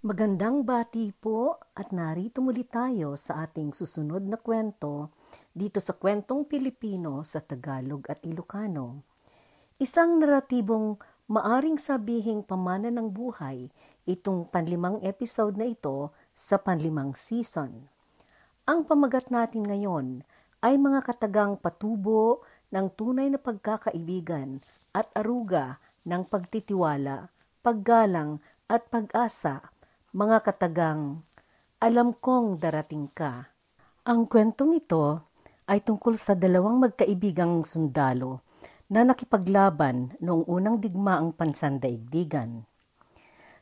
[0.00, 5.12] Magandang bati po at narito muli tayo sa ating susunod na kwento
[5.52, 9.04] dito sa kwentong Pilipino sa Tagalog at Ilocano.
[9.76, 10.96] Isang naratibong
[11.28, 13.68] maaring sabihing pamana ng buhay
[14.08, 17.84] itong panlimang episode na ito sa panlimang season.
[18.64, 20.24] Ang pamagat natin ngayon
[20.64, 22.40] ay mga katagang patubo
[22.72, 24.64] ng tunay na pagkakaibigan
[24.96, 25.76] at aruga
[26.08, 27.28] ng pagtitiwala,
[27.60, 29.76] paggalang at pag-asa
[30.10, 31.22] mga katagang,
[31.78, 33.46] alam kong darating ka.
[34.02, 35.22] Ang kwentong ito
[35.70, 38.42] ay tungkol sa dalawang magkaibigang sundalo
[38.90, 42.66] na nakipaglaban noong unang digmaang pansandaigdigan.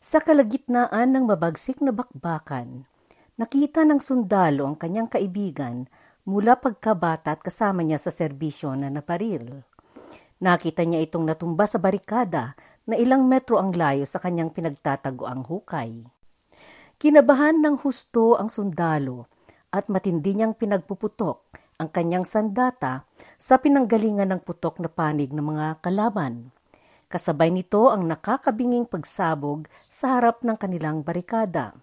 [0.00, 2.88] Sa kalagitnaan ng mabagsik na bakbakan,
[3.37, 5.84] nakita ng sundalo ang kanyang kaibigan
[6.24, 9.68] mula pagkabata at kasama niya sa serbisyo na naparil.
[10.40, 12.56] Nakita niya itong natumba sa barikada
[12.88, 16.09] na ilang metro ang layo sa kanyang pinagtatago ang hukay.
[16.98, 19.30] Kinabahan ng husto ang sundalo
[19.70, 21.46] at matindi niyang pinagpuputok
[21.79, 23.07] ang kanyang sandata
[23.38, 26.51] sa pinanggalingan ng putok na panig ng mga kalaban.
[27.07, 31.79] Kasabay nito ang nakakabinging pagsabog sa harap ng kanilang barikada.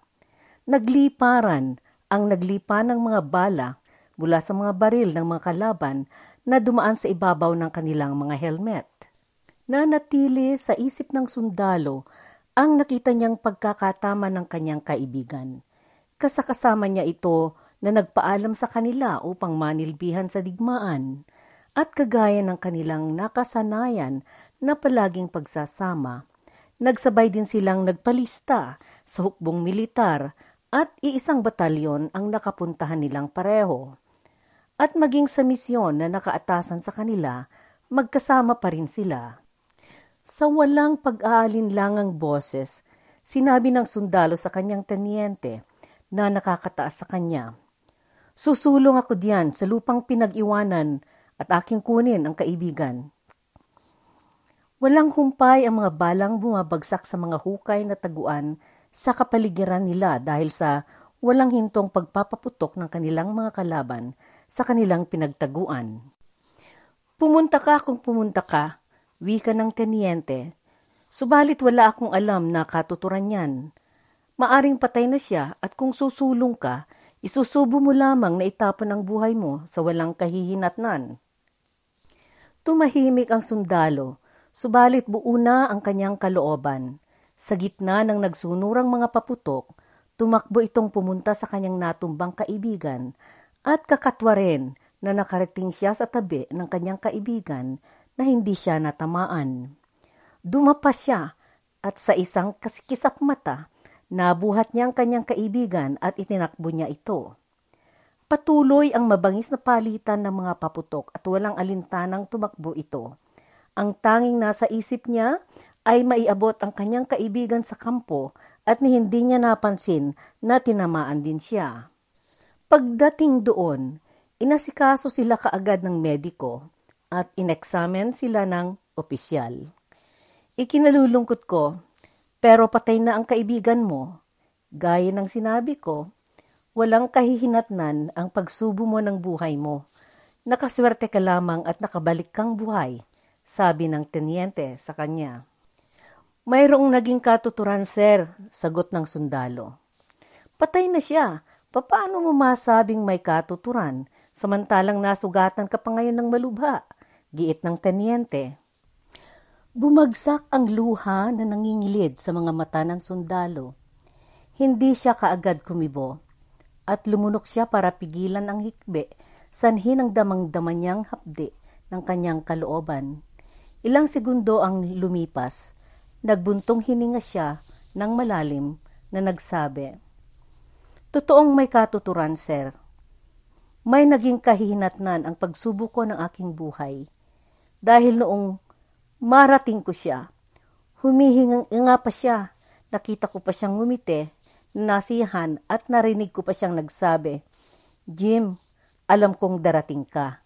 [0.68, 1.80] Nagliparan
[2.12, 3.80] ang naglipa ng mga bala
[4.20, 6.04] mula sa mga baril ng mga kalaban
[6.44, 8.84] na dumaan sa ibabaw ng kanilang mga helmet.
[9.64, 12.04] Nanatili sa isip ng sundalo
[12.56, 15.60] ang nakita niyang pagkakatama ng kanyang kaibigan.
[16.16, 17.52] Kasakasama niya ito
[17.84, 21.28] na nagpaalam sa kanila upang manilbihan sa digmaan
[21.76, 24.24] at kagaya ng kanilang nakasanayan
[24.56, 26.24] na palaging pagsasama,
[26.80, 30.32] nagsabay din silang nagpalista sa hukbong militar
[30.72, 34.00] at iisang batalyon ang nakapuntahan nilang pareho.
[34.80, 37.52] At maging sa misyon na nakaatasan sa kanila,
[37.92, 39.44] magkasama pa rin sila.
[40.26, 42.82] Sa walang pag-aalinlangang boses,
[43.22, 45.62] sinabi ng sundalo sa kanyang teniente
[46.10, 47.54] na nakakataas sa kanya,
[48.34, 50.98] Susulong ako diyan sa lupang pinag-iwanan
[51.38, 53.14] at aking kunin ang kaibigan.
[54.82, 58.58] Walang humpay ang mga balang bumabagsak sa mga hukay na taguan
[58.90, 60.82] sa kapaligiran nila dahil sa
[61.22, 64.18] walang hintong pagpapaputok ng kanilang mga kalaban
[64.50, 66.02] sa kanilang pinagtaguan.
[67.14, 68.82] Pumunta ka kung pumunta ka,
[69.20, 70.52] wika ng teniente.
[71.08, 73.72] Subalit wala akong alam na katuturan niyan.
[74.36, 76.84] Maaring patay na siya at kung susulong ka,
[77.24, 81.16] isusubo mo lamang na itapon ang buhay mo sa walang kahihinatnan.
[82.60, 84.20] Tumahimik ang sundalo,
[84.52, 87.00] subalit buo na ang kanyang kalooban.
[87.40, 89.72] Sa gitna ng nagsunurang mga paputok,
[90.20, 93.16] tumakbo itong pumunta sa kanyang natumbang kaibigan
[93.64, 97.80] at kakatwa rin na nakarating siya sa tabi ng kanyang kaibigan
[98.16, 99.76] na hindi siya natamaan.
[100.40, 101.36] Dumapa siya
[101.84, 103.68] at sa isang kasikisap mata,
[104.08, 107.36] nabuhat niya ang kanyang kaibigan at itinakbo niya ito.
[108.26, 113.14] Patuloy ang mabangis na palitan ng mga paputok at walang alintanang tumakbo ito.
[113.78, 115.38] Ang tanging nasa isip niya
[115.86, 118.34] ay maiabot ang kanyang kaibigan sa kampo
[118.66, 121.86] at ni hindi niya napansin na tinamaan din siya.
[122.66, 124.02] Pagdating doon,
[124.36, 126.68] inasikaso sila kaagad ng mediko
[127.08, 129.72] at ineksamen sila ng opisyal.
[130.60, 131.80] Ikinalulungkot ko,
[132.40, 134.20] pero patay na ang kaibigan mo.
[134.68, 136.12] Gaya ng sinabi ko,
[136.76, 139.88] walang kahihinatnan ang pagsubo mo ng buhay mo.
[140.44, 143.00] Nakaswerte ka lamang at nakabalik kang buhay,
[143.42, 145.48] sabi ng tenyente sa kanya.
[146.46, 149.80] Mayroong naging katuturan, sir, sagot ng sundalo.
[150.60, 151.42] Patay na siya.
[151.74, 156.84] Paano mo masabing may katuturan, samantalang nasugatan ka pa ngayon ng malubha?
[157.32, 158.56] giit ng tenyente.
[159.76, 163.76] Bumagsak ang luha na nangingilid sa mga mata ng sundalo.
[164.56, 166.24] Hindi siya kaagad kumibo
[166.88, 169.12] at lumunok siya para pigilan ang hikbe
[169.52, 171.52] sanhi ng damang-dama niyang hapde
[171.92, 173.20] ng kanyang kalooban.
[173.84, 175.76] Ilang segundo ang lumipas,
[176.24, 177.60] nagbuntong hininga siya
[178.00, 178.80] ng malalim
[179.12, 179.96] na nagsabi,
[181.12, 182.72] Totoong may katuturan, sir.
[183.86, 187.06] May naging kahihinatnan ang pagsubuko ng aking buhay
[187.78, 188.58] dahil noong
[189.22, 190.26] marating ko siya,
[191.06, 192.50] humihingang nga pa siya.
[192.90, 194.26] Nakita ko pa siyang ngumiti,
[194.74, 197.46] nasihan at narinig ko pa siyang nagsabi,
[198.10, 198.58] Jim,
[199.06, 200.42] alam kong darating ka.